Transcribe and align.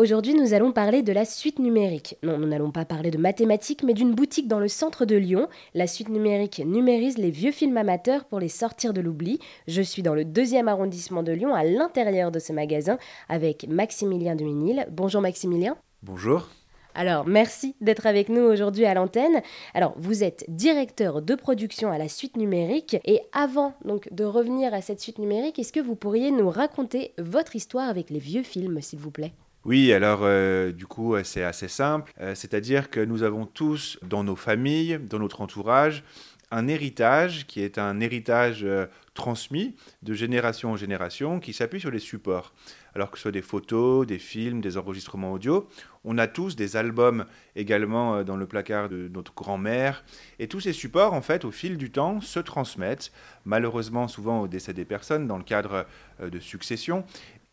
Aujourd'hui, 0.00 0.34
nous 0.34 0.54
allons 0.54 0.70
parler 0.70 1.02
de 1.02 1.12
la 1.12 1.24
suite 1.24 1.58
numérique. 1.58 2.18
Non, 2.22 2.38
nous 2.38 2.46
n'allons 2.46 2.70
pas 2.70 2.84
parler 2.84 3.10
de 3.10 3.18
mathématiques, 3.18 3.82
mais 3.82 3.94
d'une 3.94 4.14
boutique 4.14 4.46
dans 4.46 4.60
le 4.60 4.68
centre 4.68 5.04
de 5.04 5.16
Lyon. 5.16 5.48
La 5.74 5.88
suite 5.88 6.08
numérique 6.08 6.62
numérise 6.64 7.18
les 7.18 7.32
vieux 7.32 7.50
films 7.50 7.76
amateurs 7.76 8.24
pour 8.24 8.38
les 8.38 8.48
sortir 8.48 8.92
de 8.92 9.00
l'oubli. 9.00 9.40
Je 9.66 9.82
suis 9.82 10.04
dans 10.04 10.14
le 10.14 10.24
deuxième 10.24 10.68
arrondissement 10.68 11.24
de 11.24 11.32
Lyon, 11.32 11.52
à 11.52 11.64
l'intérieur 11.64 12.30
de 12.30 12.38
ce 12.38 12.52
magasin, 12.52 12.96
avec 13.28 13.66
Maximilien 13.66 14.36
Duminil. 14.36 14.86
Bonjour 14.92 15.20
Maximilien. 15.20 15.76
Bonjour. 16.04 16.48
Alors, 16.94 17.26
merci 17.26 17.74
d'être 17.80 18.06
avec 18.06 18.28
nous 18.28 18.42
aujourd'hui 18.42 18.84
à 18.84 18.94
l'antenne. 18.94 19.42
Alors, 19.74 19.94
vous 19.96 20.22
êtes 20.22 20.44
directeur 20.46 21.22
de 21.22 21.34
production 21.34 21.90
à 21.90 21.98
la 21.98 22.06
suite 22.06 22.36
numérique. 22.36 22.98
Et 23.04 23.22
avant 23.32 23.74
donc 23.84 24.12
de 24.12 24.22
revenir 24.22 24.74
à 24.74 24.80
cette 24.80 25.00
suite 25.00 25.18
numérique, 25.18 25.58
est-ce 25.58 25.72
que 25.72 25.80
vous 25.80 25.96
pourriez 25.96 26.30
nous 26.30 26.50
raconter 26.50 27.14
votre 27.18 27.56
histoire 27.56 27.88
avec 27.88 28.10
les 28.10 28.20
vieux 28.20 28.44
films, 28.44 28.80
s'il 28.80 29.00
vous 29.00 29.10
plaît? 29.10 29.32
Oui, 29.64 29.92
alors 29.92 30.20
euh, 30.22 30.72
du 30.72 30.86
coup, 30.86 31.14
euh, 31.14 31.24
c'est 31.24 31.42
assez 31.42 31.68
simple. 31.68 32.12
Euh, 32.20 32.34
c'est-à-dire 32.34 32.90
que 32.90 33.00
nous 33.00 33.22
avons 33.22 33.44
tous, 33.44 33.98
dans 34.02 34.22
nos 34.22 34.36
familles, 34.36 34.98
dans 34.98 35.18
notre 35.18 35.40
entourage, 35.40 36.04
un 36.50 36.68
héritage 36.68 37.46
qui 37.46 37.60
est 37.60 37.76
un 37.76 38.00
héritage 38.00 38.66
transmis 39.12 39.76
de 40.02 40.14
génération 40.14 40.72
en 40.72 40.76
génération 40.76 41.40
qui 41.40 41.52
s'appuie 41.52 41.78
sur 41.78 41.90
les 41.90 41.98
supports. 41.98 42.54
Alors 42.94 43.10
que 43.10 43.18
ce 43.18 43.22
soit 43.24 43.32
des 43.32 43.42
photos, 43.42 44.06
des 44.06 44.18
films, 44.18 44.62
des 44.62 44.78
enregistrements 44.78 45.32
audio, 45.32 45.68
on 46.04 46.16
a 46.16 46.26
tous 46.26 46.56
des 46.56 46.76
albums 46.76 47.26
également 47.54 48.24
dans 48.24 48.36
le 48.36 48.46
placard 48.46 48.88
de 48.88 49.10
notre 49.12 49.34
grand-mère. 49.34 50.02
Et 50.38 50.48
tous 50.48 50.60
ces 50.60 50.72
supports, 50.72 51.12
en 51.12 51.20
fait, 51.20 51.44
au 51.44 51.50
fil 51.50 51.76
du 51.76 51.90
temps, 51.90 52.22
se 52.22 52.40
transmettent, 52.40 53.12
malheureusement 53.44 54.08
souvent 54.08 54.40
au 54.40 54.48
décès 54.48 54.72
des 54.72 54.86
personnes 54.86 55.26
dans 55.26 55.36
le 55.36 55.44
cadre 55.44 55.84
de 56.18 56.38
succession. 56.40 57.04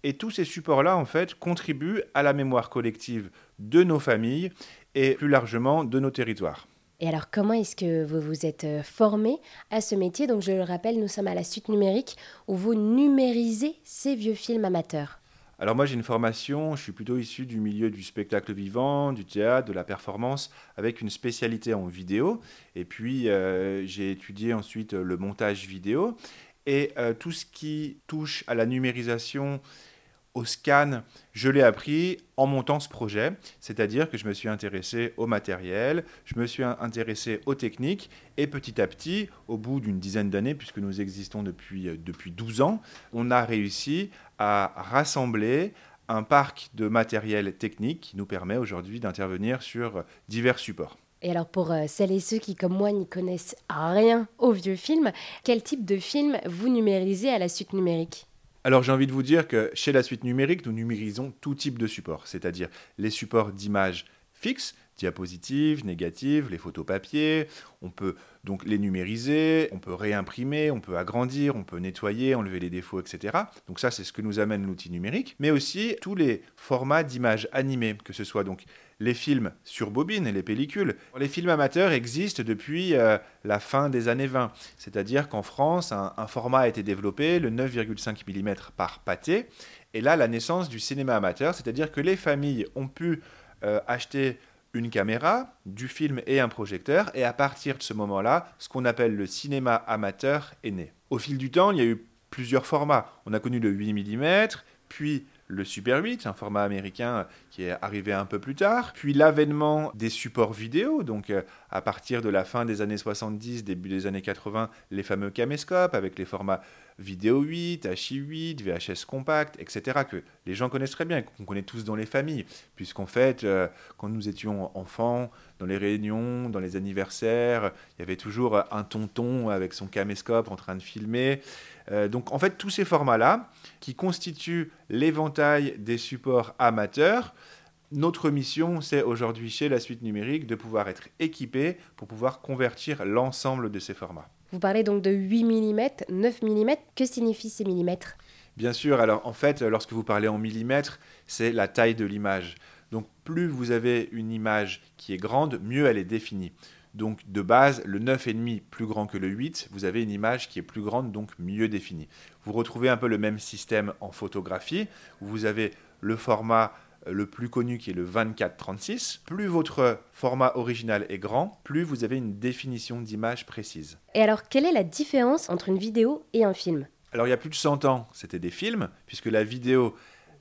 Et 0.07 0.13
tous 0.13 0.29
ces 0.29 0.45
supports-là, 0.45 0.95
en 0.95 1.05
fait, 1.05 1.33
contribuent 1.33 2.03
à 2.13 2.21
la 2.21 2.31
mémoire 2.31 2.69
collective 2.69 3.31
de 3.57 3.83
nos 3.83 3.97
familles 3.97 4.51
et 4.93 5.15
plus 5.15 5.27
largement 5.27 5.83
de 5.83 5.99
nos 5.99 6.11
territoires. 6.11 6.67
Et 6.99 7.07
alors, 7.07 7.31
comment 7.31 7.53
est-ce 7.53 7.75
que 7.75 8.05
vous 8.05 8.21
vous 8.21 8.45
êtes 8.45 8.65
euh, 8.65 8.83
formé 8.83 9.37
à 9.71 9.81
ce 9.81 9.95
métier? 9.95 10.27
Donc, 10.27 10.43
je 10.43 10.51
le 10.51 10.61
rappelle, 10.61 10.99
nous 10.99 11.07
sommes 11.07 11.25
à 11.25 11.33
la 11.33 11.43
suite 11.43 11.69
numérique 11.69 12.17
où 12.47 12.55
vous 12.55 12.75
numérisez 12.75 13.73
ces 13.83 14.13
vieux 14.13 14.35
films 14.35 14.63
amateurs. 14.63 15.19
Alors 15.57 15.73
moi 15.73 15.85
j'ai 15.85 15.95
une 15.95 16.03
formation, 16.03 16.75
je 16.75 16.83
suis 16.83 16.91
plutôt 16.91 17.17
issu 17.17 17.45
du 17.45 17.61
milieu 17.61 17.89
du 17.89 18.03
spectacle 18.03 18.51
vivant, 18.51 19.13
du 19.13 19.23
théâtre, 19.23 19.69
de 19.69 19.73
la 19.73 19.85
performance, 19.85 20.51
avec 20.75 20.99
une 20.99 21.09
spécialité 21.09 21.73
en 21.73 21.85
vidéo. 21.85 22.41
Et 22.75 22.83
puis 22.83 23.29
euh, 23.29 23.85
j'ai 23.85 24.11
étudié 24.11 24.53
ensuite 24.53 24.91
le 24.91 25.15
montage 25.15 25.65
vidéo. 25.65 26.17
Et 26.65 26.91
euh, 26.97 27.13
tout 27.13 27.31
ce 27.31 27.45
qui 27.45 27.99
touche 28.05 28.43
à 28.47 28.53
la 28.53 28.65
numérisation 28.65 29.61
au 30.35 30.43
scan, 30.43 31.01
je 31.31 31.49
l'ai 31.49 31.63
appris 31.63 32.17
en 32.37 32.45
montant 32.45 32.79
ce 32.79 32.89
projet, 32.89 33.31
c'est-à-dire 33.61 34.09
que 34.09 34.17
je 34.17 34.27
me 34.27 34.33
suis 34.33 34.49
intéressé 34.49 35.13
au 35.17 35.25
matériel, 35.27 36.03
je 36.25 36.37
me 36.37 36.45
suis 36.45 36.63
intéressé 36.63 37.41
aux 37.45 37.55
techniques, 37.55 38.09
et 38.37 38.45
petit 38.45 38.79
à 38.81 38.87
petit, 38.87 39.29
au 39.47 39.57
bout 39.57 39.79
d'une 39.79 39.99
dizaine 39.99 40.29
d'années, 40.29 40.53
puisque 40.53 40.77
nous 40.77 41.01
existons 41.01 41.41
depuis, 41.41 41.87
euh, 41.87 41.97
depuis 41.97 42.31
12 42.31 42.61
ans, 42.61 42.81
on 43.13 43.31
a 43.31 43.43
réussi 43.43 44.11
à 44.37 44.73
rassembler 44.75 45.73
un 46.09 46.21
parc 46.21 46.69
de 46.75 46.87
matériel 46.87 47.53
technique 47.53 48.01
qui 48.01 48.17
nous 48.17 48.25
permet 48.25 48.57
aujourd'hui 48.57 48.99
d'intervenir 48.99 49.63
sur 49.63 50.03
divers 50.27 50.59
supports. 50.59 50.97
Et 51.21 51.31
alors 51.31 51.47
pour 51.47 51.71
euh, 51.71 51.85
celles 51.87 52.11
et 52.11 52.19
ceux 52.19 52.37
qui, 52.37 52.55
comme 52.55 52.73
moi, 52.73 52.91
n'y 52.91 53.07
connaissent 53.07 53.55
rien 53.69 54.27
aux 54.37 54.51
vieux 54.51 54.75
films, 54.75 55.11
quel 55.43 55.63
type 55.63 55.85
de 55.85 55.97
film 55.97 56.37
vous 56.45 56.67
numérisez 56.67 57.29
à 57.29 57.39
la 57.39 57.49
suite 57.49 57.73
numérique? 57.73 58.27
Alors 58.65 58.81
j'ai 58.81 58.91
envie 58.91 59.05
de 59.05 59.11
vous 59.11 59.21
dire 59.21 59.47
que 59.47 59.69
chez 59.75 59.91
la 59.91 60.01
suite 60.01 60.23
numérique, 60.23 60.65
nous 60.65 60.71
numérisons 60.71 61.31
tout 61.39 61.53
type 61.53 61.77
de 61.77 61.85
support, 61.85 62.25
c'est-à-dire 62.25 62.67
les 62.97 63.11
supports 63.11 63.51
d'images 63.51 64.05
fixes, 64.45 64.75
diapositives, 64.97 65.85
négatives, 65.85 66.49
les 66.51 66.59
photos 66.59 66.85
papier. 66.85 67.47
On 67.81 67.89
peut 67.89 68.15
donc 68.43 68.63
les 68.63 68.77
numériser, 68.77 69.69
on 69.71 69.79
peut 69.79 69.93
réimprimer, 69.93 70.69
on 70.69 70.79
peut 70.79 70.97
agrandir, 70.97 71.55
on 71.55 71.63
peut 71.63 71.79
nettoyer, 71.79 72.35
enlever 72.35 72.59
les 72.59 72.69
défauts, 72.69 72.99
etc. 72.99 73.37
Donc 73.67 73.79
ça, 73.79 73.89
c'est 73.89 74.03
ce 74.03 74.13
que 74.13 74.21
nous 74.21 74.39
amène 74.39 74.65
l'outil 74.67 74.91
numérique. 74.91 75.35
Mais 75.39 75.49
aussi 75.49 75.95
tous 75.99 76.13
les 76.13 76.43
formats 76.55 77.03
d'images 77.03 77.49
animées, 77.53 77.97
que 78.03 78.13
ce 78.13 78.23
soit 78.23 78.43
donc 78.43 78.65
les 78.99 79.15
films 79.15 79.51
sur 79.63 79.89
bobine 79.89 80.27
et 80.27 80.31
les 80.31 80.43
pellicules. 80.43 80.95
Les 81.17 81.27
films 81.27 81.49
amateurs 81.49 81.91
existent 81.91 82.43
depuis 82.43 82.93
euh, 82.93 83.17
la 83.43 83.59
fin 83.59 83.89
des 83.89 84.07
années 84.07 84.27
20. 84.27 84.51
C'est-à-dire 84.77 85.27
qu'en 85.27 85.41
France, 85.41 85.91
un, 85.91 86.27
format 86.27 86.59
a 86.59 86.67
été 86.67 86.83
développé, 86.83 87.39
le 87.39 87.49
9,5 87.49 88.21
mm 88.27 88.55
par 88.77 88.99
pâté. 88.99 89.47
Et 89.95 90.01
là, 90.01 90.15
la 90.15 90.27
naissance 90.27 90.69
du 90.69 90.79
cinéma 90.79 91.15
amateur, 91.15 91.55
c'est-à-dire 91.55 91.91
que 91.91 91.99
les 91.99 92.15
familles 92.15 92.67
ont 92.75 92.87
pu 92.87 93.21
euh, 93.63 93.79
acheter 93.87 94.39
une 94.73 94.89
caméra, 94.89 95.53
du 95.65 95.87
film 95.87 96.21
et 96.27 96.39
un 96.39 96.49
projecteur, 96.49 97.09
et 97.13 97.23
à 97.23 97.33
partir 97.33 97.77
de 97.77 97.83
ce 97.83 97.93
moment-là, 97.93 98.53
ce 98.59 98.67
qu'on 98.67 98.85
appelle 98.85 99.15
le 99.15 99.25
cinéma 99.25 99.75
amateur 99.75 100.53
est 100.63 100.71
né. 100.71 100.91
Au 101.09 101.17
fil 101.17 101.37
du 101.37 101.49
temps, 101.49 101.71
il 101.71 101.77
y 101.77 101.81
a 101.81 101.85
eu 101.85 102.05
plusieurs 102.29 102.65
formats. 102.65 103.09
On 103.25 103.33
a 103.33 103.39
connu 103.39 103.59
le 103.59 103.69
8 103.69 103.93
mm, 103.93 104.47
puis 104.89 105.25
le 105.47 105.63
Super 105.63 106.03
8, 106.03 106.25
un 106.25 106.33
format 106.33 106.63
américain 106.63 107.27
qui 107.51 107.63
est 107.63 107.77
arrivé 107.81 108.11
un 108.11 108.25
peu 108.25 108.39
plus 108.39 108.55
tard, 108.55 108.93
puis 108.93 109.13
l'avènement 109.13 109.91
des 109.93 110.09
supports 110.09 110.53
vidéo, 110.53 111.03
donc 111.03 111.29
euh, 111.29 111.43
à 111.69 111.81
partir 111.81 112.21
de 112.21 112.29
la 112.29 112.43
fin 112.43 112.65
des 112.65 112.81
années 112.81 112.97
70, 112.97 113.63
début 113.63 113.89
des 113.89 114.07
années 114.07 114.23
80, 114.23 114.69
les 114.91 115.03
fameux 115.03 115.29
caméscopes 115.29 115.93
avec 115.93 116.17
les 116.17 116.25
formats 116.25 116.61
vidéo 116.97 117.41
8, 117.41 117.85
HI8, 117.85 118.63
VHS 118.63 119.05
compact, 119.05 119.59
etc., 119.59 120.01
que 120.09 120.23
les 120.45 120.53
gens 120.53 120.69
connaissent 120.69 120.91
très 120.91 121.05
bien 121.05 121.21
qu'on 121.21 121.43
connaît 121.43 121.63
tous 121.63 121.83
dans 121.83 121.95
les 121.95 122.05
familles, 122.05 122.45
puisqu'en 122.75 123.05
fait, 123.05 123.43
euh, 123.43 123.67
quand 123.97 124.09
nous 124.09 124.29
étions 124.29 124.75
enfants, 124.77 125.31
dans 125.59 125.65
les 125.65 125.77
réunions, 125.77 126.49
dans 126.49 126.59
les 126.59 126.75
anniversaires, 126.75 127.71
il 127.97 128.01
y 128.01 128.03
avait 128.03 128.15
toujours 128.15 128.63
un 128.71 128.83
tonton 128.83 129.49
avec 129.49 129.73
son 129.73 129.87
caméscope 129.87 130.49
en 130.51 130.55
train 130.55 130.75
de 130.75 130.81
filmer. 130.81 131.41
Euh, 131.91 132.07
donc 132.07 132.31
en 132.31 132.39
fait, 132.39 132.57
tous 132.57 132.69
ces 132.69 132.85
formats-là, 132.85 133.49
qui 133.79 133.95
constituent 133.95 134.71
l'éventail 134.89 135.75
des 135.77 135.97
supports 135.97 136.55
amateurs, 136.59 137.33
notre 137.91 138.29
mission, 138.29 138.81
c'est 138.81 139.03
aujourd'hui 139.03 139.49
chez 139.49 139.69
la 139.69 139.79
suite 139.79 140.01
numérique 140.01 140.47
de 140.47 140.55
pouvoir 140.55 140.89
être 140.89 141.07
équipé 141.19 141.77
pour 141.95 142.07
pouvoir 142.07 142.41
convertir 142.41 143.05
l'ensemble 143.05 143.71
de 143.71 143.79
ces 143.79 143.93
formats. 143.93 144.29
Vous 144.55 144.61
parlez 144.61 144.83
donc 144.83 145.01
de 145.01 145.11
8 145.11 145.43
mm, 145.43 145.89
9 146.07 146.41
mm. 146.41 146.75
Que 146.95 147.05
signifient 147.05 147.49
ces 147.49 147.65
millimètres? 147.65 148.15
Bien 148.55 148.71
sûr, 148.71 149.01
alors 149.01 149.27
en 149.27 149.33
fait, 149.33 149.61
lorsque 149.61 149.91
vous 149.91 150.05
parlez 150.05 150.29
en 150.29 150.37
millimètres, 150.37 150.97
c'est 151.27 151.51
la 151.51 151.67
taille 151.67 151.93
de 151.93 152.05
l'image. 152.05 152.55
Donc 152.89 153.05
plus 153.25 153.47
vous 153.47 153.71
avez 153.71 154.07
une 154.13 154.31
image 154.31 154.81
qui 154.95 155.13
est 155.13 155.17
grande, 155.17 155.59
mieux 155.61 155.87
elle 155.87 155.97
est 155.97 156.05
définie. 156.05 156.53
Donc 156.93 157.19
de 157.29 157.41
base, 157.41 157.83
le 157.83 157.99
9,5 157.99 158.61
plus 158.71 158.85
grand 158.85 159.07
que 159.07 159.17
le 159.17 159.27
8, 159.27 159.67
vous 159.71 159.83
avez 159.83 160.01
une 160.01 160.09
image 160.09 160.47
qui 160.47 160.59
est 160.59 160.61
plus 160.61 160.81
grande, 160.81 161.11
donc 161.11 161.31
mieux 161.37 161.67
définie. 161.67 162.07
Vous 162.45 162.53
retrouvez 162.53 162.87
un 162.87 162.95
peu 162.95 163.09
le 163.09 163.17
même 163.17 163.39
système 163.39 163.91
en 163.99 164.13
photographie, 164.13 164.87
vous 165.19 165.43
avez 165.43 165.71
le 165.99 166.15
format 166.15 166.71
le 167.05 167.25
plus 167.25 167.49
connu 167.49 167.77
qui 167.77 167.91
est 167.91 167.93
le 167.93 168.05
24-36. 168.05 169.19
Plus 169.25 169.47
votre 169.47 169.99
format 170.11 170.51
original 170.55 171.05
est 171.09 171.19
grand, 171.19 171.59
plus 171.63 171.83
vous 171.83 172.03
avez 172.03 172.17
une 172.17 172.39
définition 172.39 173.01
d'image 173.01 173.45
précise. 173.45 173.97
Et 174.13 174.21
alors, 174.21 174.43
quelle 174.49 174.65
est 174.65 174.71
la 174.71 174.83
différence 174.83 175.49
entre 175.49 175.69
une 175.69 175.77
vidéo 175.77 176.25
et 176.33 176.43
un 176.43 176.53
film? 176.53 176.87
Alors, 177.11 177.27
il 177.27 177.29
y 177.29 177.33
a 177.33 177.37
plus 177.37 177.49
de 177.49 177.55
100 177.55 177.85
ans, 177.85 178.07
c'était 178.11 178.39
des 178.39 178.49
films, 178.49 178.89
puisque 179.05 179.27
la 179.27 179.43
vidéo 179.43 179.95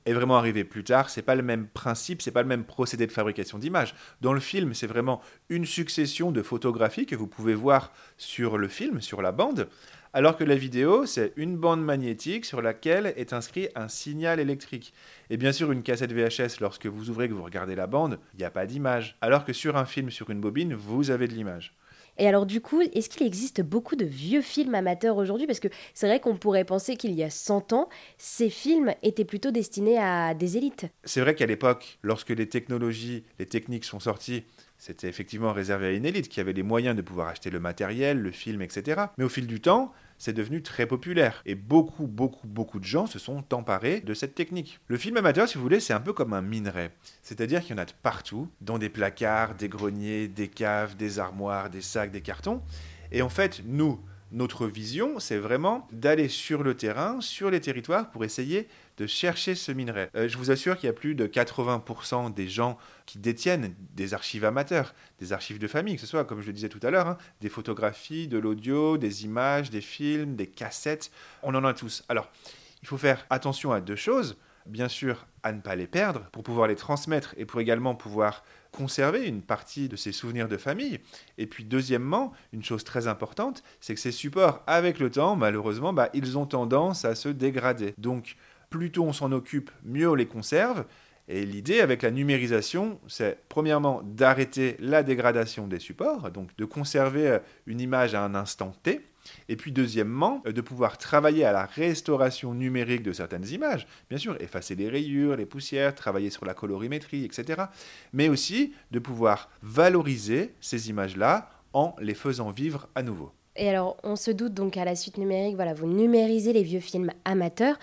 est 0.05 0.13
vraiment 0.13 0.37
arrivé 0.37 0.63
plus 0.63 0.83
tard. 0.83 1.09
C'est 1.09 1.21
pas 1.21 1.35
le 1.35 1.41
même 1.41 1.67
principe, 1.67 2.21
c'est 2.21 2.31
pas 2.31 2.41
le 2.41 2.47
même 2.47 2.63
procédé 2.63 3.07
de 3.07 3.11
fabrication 3.11 3.57
d'images. 3.57 3.95
Dans 4.21 4.33
le 4.33 4.39
film, 4.39 4.73
c'est 4.73 4.87
vraiment 4.87 5.21
une 5.49 5.65
succession 5.65 6.31
de 6.31 6.41
photographies 6.41 7.05
que 7.05 7.15
vous 7.15 7.27
pouvez 7.27 7.55
voir 7.55 7.91
sur 8.17 8.57
le 8.57 8.67
film, 8.67 9.01
sur 9.01 9.21
la 9.21 9.31
bande, 9.31 9.67
alors 10.15 10.37
que 10.37 10.45
la 10.45 10.55
vidéo, 10.55 11.05
c'est 11.05 11.33
une 11.35 11.57
bande 11.57 11.83
magnétique 11.83 12.45
sur 12.45 12.61
laquelle 12.61 13.13
est 13.17 13.33
inscrit 13.33 13.67
un 13.75 13.89
signal 13.89 14.39
électrique. 14.39 14.93
Et 15.29 15.35
bien 15.35 15.51
sûr, 15.51 15.73
une 15.73 15.83
cassette 15.83 16.13
VHS, 16.13 16.61
lorsque 16.61 16.85
vous 16.85 17.09
ouvrez 17.09 17.27
que 17.27 17.33
vous 17.33 17.43
regardez 17.43 17.75
la 17.75 17.85
bande, 17.85 18.17
il 18.33 18.37
n'y 18.37 18.45
a 18.45 18.49
pas 18.49 18.65
d'image. 18.65 19.17
Alors 19.19 19.43
que 19.43 19.51
sur 19.51 19.75
un 19.75 19.83
film, 19.83 20.09
sur 20.09 20.29
une 20.29 20.39
bobine, 20.39 20.73
vous 20.73 21.11
avez 21.11 21.27
de 21.27 21.33
l'image. 21.33 21.75
Et 22.17 22.27
alors 22.27 22.45
du 22.45 22.61
coup, 22.61 22.81
est-ce 22.81 23.09
qu'il 23.09 23.25
existe 23.25 23.61
beaucoup 23.61 23.95
de 23.95 24.05
vieux 24.05 24.41
films 24.41 24.75
amateurs 24.75 25.17
aujourd'hui? 25.17 25.47
Parce 25.47 25.59
que 25.59 25.67
c'est 25.93 26.07
vrai 26.07 26.19
qu'on 26.19 26.37
pourrait 26.37 26.65
penser 26.65 26.95
qu'il 26.95 27.13
y 27.13 27.23
a 27.23 27.29
100 27.29 27.73
ans, 27.73 27.89
ces 28.17 28.49
films 28.49 28.93
étaient 29.03 29.25
plutôt 29.25 29.51
destinés 29.51 29.97
à 29.97 30.33
des 30.33 30.57
élites. 30.57 30.85
C'est 31.03 31.21
vrai 31.21 31.35
qu'à 31.35 31.45
l'époque, 31.45 31.99
lorsque 32.03 32.29
les 32.29 32.47
technologies, 32.47 33.23
les 33.39 33.45
techniques 33.45 33.85
sont 33.85 33.99
sorties, 33.99 34.43
c'était 34.77 35.07
effectivement 35.07 35.53
réservé 35.53 35.87
à 35.87 35.91
une 35.91 36.05
élite 36.05 36.29
qui 36.29 36.39
avait 36.39 36.53
les 36.53 36.63
moyens 36.63 36.95
de 36.95 37.01
pouvoir 37.01 37.27
acheter 37.27 37.49
le 37.49 37.59
matériel, 37.59 38.19
le 38.19 38.31
film, 38.31 38.61
etc. 38.61 39.03
Mais 39.17 39.23
au 39.23 39.29
fil 39.29 39.47
du 39.47 39.61
temps, 39.61 39.91
c'est 40.25 40.33
devenu 40.33 40.63
très 40.63 40.87
populaire. 40.87 41.43
Et 41.45 41.53
beaucoup, 41.53 42.07
beaucoup, 42.07 42.47
beaucoup 42.47 42.79
de 42.79 42.83
gens 42.83 43.05
se 43.05 43.19
sont 43.19 43.53
emparés 43.53 44.01
de 44.01 44.15
cette 44.15 44.33
technique. 44.33 44.79
Le 44.87 44.97
film 44.97 45.17
amateur, 45.17 45.47
si 45.47 45.55
vous 45.55 45.61
voulez, 45.61 45.79
c'est 45.79 45.93
un 45.93 45.99
peu 45.99 46.13
comme 46.13 46.33
un 46.33 46.41
minerai. 46.41 46.89
C'est-à-dire 47.21 47.61
qu'il 47.61 47.75
y 47.75 47.79
en 47.79 47.81
a 47.83 47.85
de 47.85 47.91
partout, 48.01 48.49
dans 48.59 48.79
des 48.79 48.89
placards, 48.89 49.53
des 49.53 49.69
greniers, 49.69 50.27
des 50.27 50.47
caves, 50.47 50.95
des 50.95 51.19
armoires, 51.19 51.69
des 51.69 51.81
sacs, 51.81 52.09
des 52.09 52.21
cartons. 52.21 52.63
Et 53.11 53.21
en 53.21 53.29
fait, 53.29 53.61
nous, 53.67 53.99
notre 54.35 54.67
vision, 54.67 55.17
c'est 55.17 55.37
vraiment 55.37 55.87
d'aller 55.93 56.27
sur 56.27 56.61
le 56.61 56.75
terrain, 56.75 57.21
sur 57.21 57.49
les 57.49 57.61
territoires, 57.61 58.11
pour 58.11 58.25
essayer 58.25 58.67
de 58.97 59.07
chercher 59.07 59.55
ce 59.55 59.71
minerai. 59.71 60.09
Euh, 60.13 60.27
je 60.27 60.37
vous 60.37 60.51
assure 60.51 60.75
qu'il 60.77 60.87
y 60.87 60.89
a 60.89 60.93
plus 60.93 61.15
de 61.15 61.25
80% 61.25 62.33
des 62.33 62.49
gens 62.49 62.77
qui 63.05 63.17
détiennent 63.17 63.73
des 63.95 64.13
archives 64.13 64.43
amateurs, 64.43 64.93
des 65.19 65.31
archives 65.31 65.57
de 65.57 65.67
famille, 65.67 65.95
que 65.95 66.01
ce 66.01 66.07
soit, 66.07 66.25
comme 66.25 66.41
je 66.41 66.47
le 66.47 66.53
disais 66.53 66.67
tout 66.67 66.81
à 66.83 66.91
l'heure, 66.91 67.07
hein, 67.07 67.17
des 67.39 67.47
photographies, 67.47 68.27
de 68.27 68.37
l'audio, 68.37 68.97
des 68.97 69.23
images, 69.23 69.69
des 69.69 69.81
films, 69.81 70.35
des 70.35 70.47
cassettes. 70.47 71.11
On 71.41 71.55
en 71.55 71.63
a 71.63 71.73
tous. 71.73 72.03
Alors, 72.09 72.29
il 72.81 72.89
faut 72.89 72.97
faire 72.97 73.25
attention 73.29 73.71
à 73.71 73.79
deux 73.79 73.95
choses. 73.95 74.37
Bien 74.65 74.87
sûr, 74.87 75.27
à 75.43 75.51
ne 75.51 75.61
pas 75.61 75.75
les 75.75 75.85
perdre 75.85 76.21
pour 76.31 76.41
pouvoir 76.41 76.67
les 76.67 76.75
transmettre 76.75 77.35
et 77.37 77.45
pour 77.45 77.61
également 77.61 77.93
pouvoir 77.93 78.43
conserver 78.71 79.27
une 79.27 79.43
partie 79.43 79.87
de 79.87 79.95
ces 79.95 80.11
souvenirs 80.11 80.47
de 80.47 80.57
famille. 80.57 80.99
Et 81.37 81.45
puis 81.45 81.63
deuxièmement, 81.63 82.33
une 82.51 82.63
chose 82.63 82.83
très 82.83 83.07
importante, 83.07 83.63
c'est 83.79 83.93
que 83.93 83.99
ces 83.99 84.11
supports, 84.11 84.63
avec 84.65 84.99
le 84.99 85.11
temps, 85.11 85.35
malheureusement, 85.35 85.93
bah, 85.93 86.09
ils 86.15 86.37
ont 86.37 86.47
tendance 86.47 87.05
à 87.05 87.13
se 87.13 87.29
dégrader. 87.29 87.93
Donc, 87.99 88.37
plus 88.71 88.91
tôt 88.91 89.03
on 89.03 89.13
s'en 89.13 89.31
occupe, 89.31 89.69
mieux 89.83 90.09
on 90.09 90.15
les 90.15 90.25
conserve. 90.25 90.85
Et 91.27 91.45
l'idée 91.45 91.79
avec 91.79 92.01
la 92.01 92.11
numérisation, 92.11 92.99
c'est 93.07 93.39
premièrement 93.49 94.01
d'arrêter 94.03 94.77
la 94.79 95.03
dégradation 95.03 95.67
des 95.67 95.79
supports, 95.79 96.31
donc 96.31 96.55
de 96.57 96.65
conserver 96.65 97.27
euh, 97.27 97.39
une 97.65 97.81
image 97.81 98.13
à 98.13 98.23
un 98.23 98.35
instant 98.35 98.73
T, 98.83 99.01
et 99.49 99.55
puis 99.55 99.71
deuxièmement, 99.71 100.41
euh, 100.45 100.51
de 100.51 100.61
pouvoir 100.61 100.97
travailler 100.97 101.45
à 101.45 101.51
la 101.51 101.65
restauration 101.65 102.53
numérique 102.53 103.03
de 103.03 103.11
certaines 103.11 103.47
images, 103.47 103.87
bien 104.09 104.17
sûr, 104.17 104.39
effacer 104.41 104.75
les 104.75 104.89
rayures, 104.89 105.35
les 105.35 105.45
poussières, 105.45 105.95
travailler 105.95 106.29
sur 106.29 106.45
la 106.45 106.53
colorimétrie, 106.53 107.23
etc. 107.23 107.63
Mais 108.13 108.29
aussi 108.29 108.73
de 108.91 108.99
pouvoir 108.99 109.49
valoriser 109.61 110.53
ces 110.61 110.89
images-là 110.89 111.49
en 111.73 111.95
les 111.99 112.13
faisant 112.15 112.51
vivre 112.51 112.87
à 112.95 113.03
nouveau. 113.03 113.31
Et 113.57 113.69
alors, 113.69 113.97
on 114.03 114.15
se 114.15 114.31
doute 114.31 114.53
donc 114.53 114.75
à 114.77 114.85
la 114.85 114.95
suite 114.95 115.17
numérique, 115.17 115.55
voilà, 115.55 115.73
vous 115.73 115.87
numérisez 115.87 116.51
les 116.51 116.63
vieux 116.63 116.79
films 116.81 117.11
amateurs. 117.23 117.77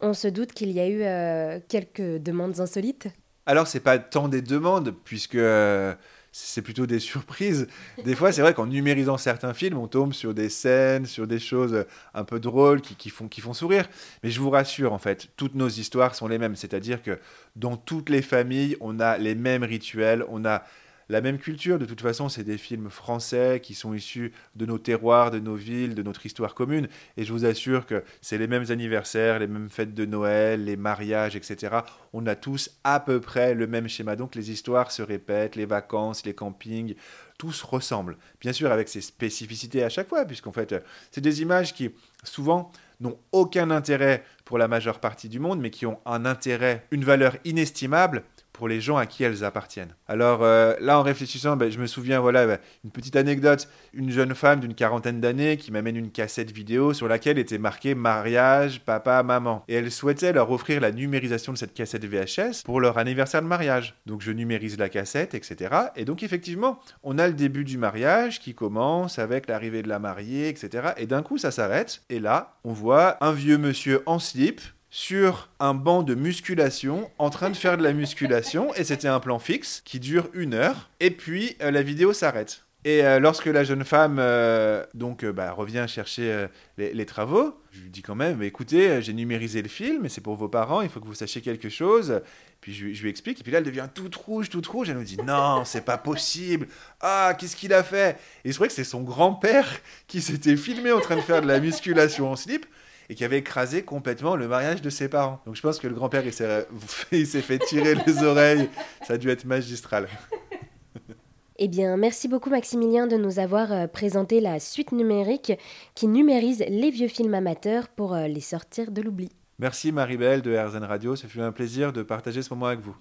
On 0.00 0.14
se 0.14 0.28
doute 0.28 0.52
qu'il 0.52 0.70
y 0.70 0.78
a 0.78 0.88
eu 0.88 1.02
euh, 1.02 1.58
quelques 1.68 2.22
demandes 2.22 2.60
insolites 2.60 3.08
Alors, 3.46 3.66
c'est 3.66 3.80
pas 3.80 3.98
tant 3.98 4.28
des 4.28 4.42
demandes, 4.42 4.94
puisque 5.04 5.34
euh, 5.34 5.94
c'est 6.40 6.62
plutôt 6.62 6.86
des 6.86 7.00
surprises. 7.00 7.66
Des 8.04 8.14
fois, 8.14 8.30
c'est 8.30 8.42
vrai 8.42 8.54
qu'en 8.54 8.66
numérisant 8.66 9.18
certains 9.18 9.54
films, 9.54 9.76
on 9.76 9.88
tombe 9.88 10.12
sur 10.12 10.34
des 10.34 10.48
scènes, 10.48 11.04
sur 11.06 11.26
des 11.26 11.40
choses 11.40 11.84
un 12.14 12.24
peu 12.24 12.38
drôles 12.38 12.80
qui, 12.80 12.94
qui, 12.94 13.10
font, 13.10 13.28
qui 13.28 13.40
font 13.40 13.52
sourire. 13.52 13.88
Mais 14.22 14.30
je 14.30 14.40
vous 14.40 14.50
rassure, 14.50 14.92
en 14.92 14.98
fait, 14.98 15.28
toutes 15.36 15.54
nos 15.54 15.68
histoires 15.68 16.14
sont 16.14 16.28
les 16.28 16.38
mêmes. 16.38 16.54
C'est-à-dire 16.54 17.02
que 17.02 17.18
dans 17.56 17.76
toutes 17.76 18.08
les 18.08 18.22
familles, 18.22 18.76
on 18.80 19.00
a 19.00 19.18
les 19.18 19.34
mêmes 19.34 19.64
rituels, 19.64 20.24
on 20.28 20.44
a 20.44 20.62
la 21.08 21.20
même 21.20 21.38
culture. 21.38 21.78
De 21.78 21.86
toute 21.86 22.00
façon, 22.00 22.28
c'est 22.28 22.44
des 22.44 22.58
films 22.58 22.90
français 22.90 23.60
qui 23.62 23.74
sont 23.74 23.94
issus 23.94 24.32
de 24.56 24.66
nos 24.66 24.78
terroirs, 24.78 25.30
de 25.30 25.38
nos 25.38 25.54
villes, 25.54 25.94
de 25.94 26.02
notre 26.02 26.26
histoire 26.26 26.54
commune. 26.54 26.88
Et 27.16 27.24
je 27.24 27.32
vous 27.32 27.44
assure 27.44 27.86
que 27.86 28.02
c'est 28.20 28.38
les 28.38 28.46
mêmes 28.46 28.66
anniversaires, 28.70 29.38
les 29.38 29.46
mêmes 29.46 29.70
fêtes 29.70 29.94
de 29.94 30.04
Noël, 30.04 30.64
les 30.64 30.76
mariages, 30.76 31.36
etc. 31.36 31.78
On 32.12 32.26
a 32.26 32.34
tous 32.34 32.70
à 32.84 33.00
peu 33.00 33.20
près 33.20 33.54
le 33.54 33.66
même 33.66 33.88
schéma. 33.88 34.16
Donc 34.16 34.34
les 34.34 34.50
histoires 34.50 34.92
se 34.92 35.02
répètent, 35.02 35.56
les 35.56 35.66
vacances, 35.66 36.24
les 36.26 36.34
campings, 36.34 36.94
tous 37.38 37.62
ressemblent. 37.62 38.16
Bien 38.40 38.52
sûr, 38.52 38.70
avec 38.72 38.88
ses 38.88 39.00
spécificités 39.00 39.84
à 39.84 39.88
chaque 39.88 40.08
fois, 40.08 40.24
puisqu'en 40.24 40.52
fait, 40.52 40.74
c'est 41.12 41.20
des 41.20 41.40
images 41.40 41.72
qui, 41.72 41.90
souvent, 42.24 42.70
n'ont 43.00 43.16
aucun 43.30 43.70
intérêt 43.70 44.24
pour 44.44 44.58
la 44.58 44.66
majeure 44.66 44.98
partie 44.98 45.28
du 45.28 45.38
monde, 45.38 45.60
mais 45.60 45.70
qui 45.70 45.86
ont 45.86 46.00
un 46.04 46.24
intérêt, 46.24 46.84
une 46.90 47.04
valeur 47.04 47.36
inestimable 47.44 48.24
pour 48.58 48.66
les 48.66 48.80
gens 48.80 48.96
à 48.96 49.06
qui 49.06 49.22
elles 49.22 49.44
appartiennent. 49.44 49.94
Alors 50.08 50.42
euh, 50.42 50.74
là, 50.80 50.98
en 50.98 51.02
réfléchissant, 51.02 51.56
ben, 51.56 51.70
je 51.70 51.78
me 51.78 51.86
souviens, 51.86 52.18
voilà, 52.18 52.44
ben, 52.44 52.58
une 52.84 52.90
petite 52.90 53.14
anecdote, 53.14 53.68
une 53.94 54.10
jeune 54.10 54.34
femme 54.34 54.58
d'une 54.58 54.74
quarantaine 54.74 55.20
d'années 55.20 55.56
qui 55.56 55.70
m'amène 55.70 55.96
une 55.96 56.10
cassette 56.10 56.50
vidéo 56.50 56.92
sur 56.92 57.06
laquelle 57.06 57.38
était 57.38 57.58
marqué 57.58 57.94
mariage, 57.94 58.80
papa, 58.80 59.22
maman. 59.22 59.62
Et 59.68 59.74
elle 59.74 59.92
souhaitait 59.92 60.32
leur 60.32 60.50
offrir 60.50 60.80
la 60.80 60.90
numérisation 60.90 61.52
de 61.52 61.58
cette 61.58 61.72
cassette 61.72 62.04
VHS 62.04 62.64
pour 62.64 62.80
leur 62.80 62.98
anniversaire 62.98 63.42
de 63.42 63.46
mariage. 63.46 63.94
Donc 64.06 64.22
je 64.22 64.32
numérise 64.32 64.76
la 64.76 64.88
cassette, 64.88 65.34
etc. 65.34 65.76
Et 65.94 66.04
donc 66.04 66.24
effectivement, 66.24 66.80
on 67.04 67.16
a 67.16 67.28
le 67.28 67.34
début 67.34 67.64
du 67.64 67.78
mariage 67.78 68.40
qui 68.40 68.54
commence 68.54 69.20
avec 69.20 69.46
l'arrivée 69.46 69.82
de 69.82 69.88
la 69.88 70.00
mariée, 70.00 70.48
etc. 70.48 70.88
Et 70.96 71.06
d'un 71.06 71.22
coup, 71.22 71.38
ça 71.38 71.52
s'arrête. 71.52 72.02
Et 72.10 72.18
là, 72.18 72.56
on 72.64 72.72
voit 72.72 73.24
un 73.24 73.32
vieux 73.32 73.56
monsieur 73.56 74.02
en 74.06 74.18
slip 74.18 74.60
sur 74.90 75.50
un 75.60 75.74
banc 75.74 76.02
de 76.02 76.14
musculation 76.14 77.10
en 77.18 77.30
train 77.30 77.50
de 77.50 77.56
faire 77.56 77.76
de 77.76 77.82
la 77.82 77.92
musculation 77.92 78.74
et 78.74 78.84
c'était 78.84 79.08
un 79.08 79.20
plan 79.20 79.38
fixe 79.38 79.82
qui 79.84 80.00
dure 80.00 80.28
une 80.32 80.54
heure 80.54 80.88
et 81.00 81.10
puis 81.10 81.56
euh, 81.62 81.70
la 81.70 81.82
vidéo 81.82 82.12
s'arrête. 82.12 82.64
Et 82.84 83.04
euh, 83.04 83.18
lorsque 83.18 83.46
la 83.46 83.64
jeune 83.64 83.84
femme 83.84 84.18
euh, 84.18 84.84
donc 84.94 85.24
bah, 85.26 85.52
revient 85.52 85.84
chercher 85.88 86.46
les, 86.78 87.06
travaux, 87.06 87.60
je 87.72 87.80
lui 87.80 87.90
dis 87.90 88.02
quand 88.02 88.14
même 88.14 88.42
écoutez 88.42 89.02
j'ai 89.02 89.12
numérisé 89.12 89.60
le 89.60 89.68
film 89.68 90.06
et 90.06 90.08
c'est 90.08 90.22
pour 90.22 90.36
vos 90.36 90.48
parents 90.48 90.80
il 90.80 90.88
faut 90.88 91.00
que 91.00 91.06
vous 91.06 91.14
sachiez 91.14 91.42
quelque 91.42 91.68
chose. 91.68 92.22
Puis 92.60 92.72
je, 92.72 93.02
lui 93.02 93.10
explique 93.10 93.40
et 93.40 93.42
puis 93.42 93.52
là 93.52 93.58
elle 93.58 93.64
devient 93.64 93.88
toute 93.92 94.14
rouge 94.16 94.48
toute 94.48 94.66
rouge 94.66 94.88
elle 94.88 94.96
me 94.96 95.04
dit 95.04 95.18
non 95.18 95.64
c'est 95.64 95.84
pas 95.84 95.98
possible 95.98 96.66
ah 97.00 97.34
qu'est-ce 97.38 97.56
qu'il 97.56 97.74
a 97.74 97.82
fait? 97.82 98.18
Et 98.44 98.52
c'est 98.52 98.58
vrai 98.58 98.68
que 98.68 98.74
c'est 98.74 98.84
son 98.84 99.02
grand 99.02 99.34
père 99.34 99.68
qui 100.06 100.22
s'était 100.22 100.56
filmé 100.56 100.92
en 100.92 101.00
train 101.00 101.16
de 101.16 101.20
faire 101.20 101.42
de 101.42 101.46
la 101.46 101.60
musculation 101.60 102.30
en 102.30 102.36
slip 102.36 102.64
et 103.10 103.14
qui 103.14 103.24
avait 103.24 103.38
écrasé 103.38 103.82
complètement 103.82 104.36
le 104.36 104.48
mariage 104.48 104.82
de 104.82 104.90
ses 104.90 105.08
parents. 105.08 105.40
Donc 105.46 105.56
je 105.56 105.62
pense 105.62 105.78
que 105.78 105.86
le 105.86 105.94
grand-père, 105.94 106.24
il 106.26 106.32
s'est 106.32 107.42
fait 107.42 107.58
tirer 107.58 107.94
les 108.06 108.22
oreilles. 108.22 108.68
Ça 109.06 109.14
a 109.14 109.18
dû 109.18 109.30
être 109.30 109.44
magistral. 109.44 110.08
Eh 111.60 111.66
bien, 111.66 111.96
merci 111.96 112.28
beaucoup 112.28 112.50
Maximilien 112.50 113.08
de 113.08 113.16
nous 113.16 113.40
avoir 113.40 113.72
euh, 113.72 113.86
présenté 113.88 114.40
la 114.40 114.60
suite 114.60 114.92
numérique 114.92 115.52
qui 115.96 116.06
numérise 116.06 116.64
les 116.68 116.90
vieux 116.90 117.08
films 117.08 117.34
amateurs 117.34 117.88
pour 117.88 118.14
euh, 118.14 118.28
les 118.28 118.40
sortir 118.40 118.92
de 118.92 119.02
l'oubli. 119.02 119.32
Merci 119.58 119.90
Maribel 119.90 120.40
de 120.40 120.56
RZN 120.56 120.84
Radio, 120.84 121.16
ce 121.16 121.26
fut 121.26 121.40
un 121.40 121.50
plaisir 121.50 121.92
de 121.92 122.04
partager 122.04 122.42
ce 122.42 122.54
moment 122.54 122.66
avec 122.66 122.78
vous. 122.78 122.96